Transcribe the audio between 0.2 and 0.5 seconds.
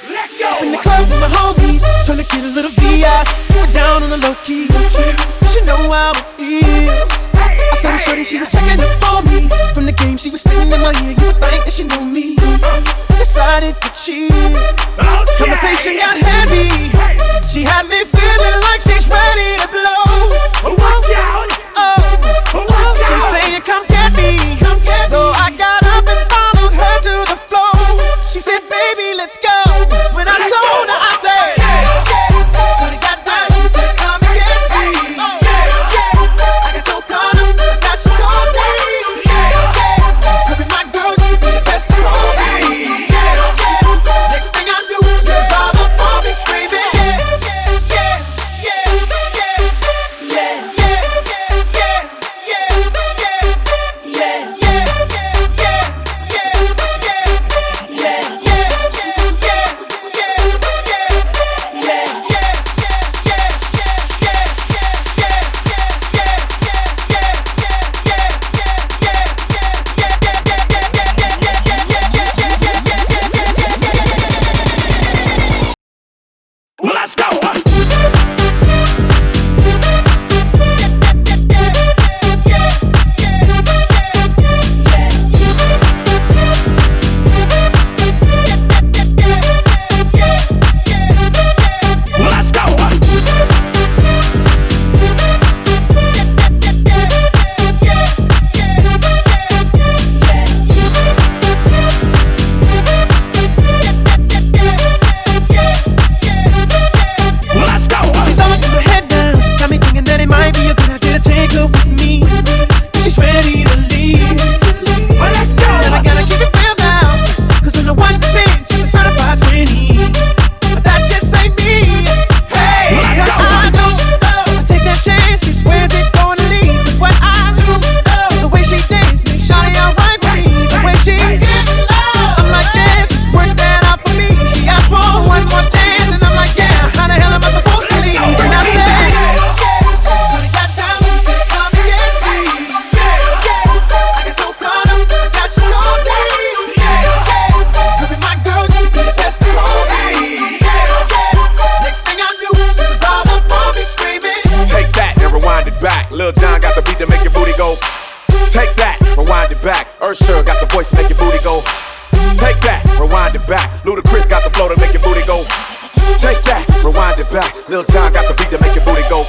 go.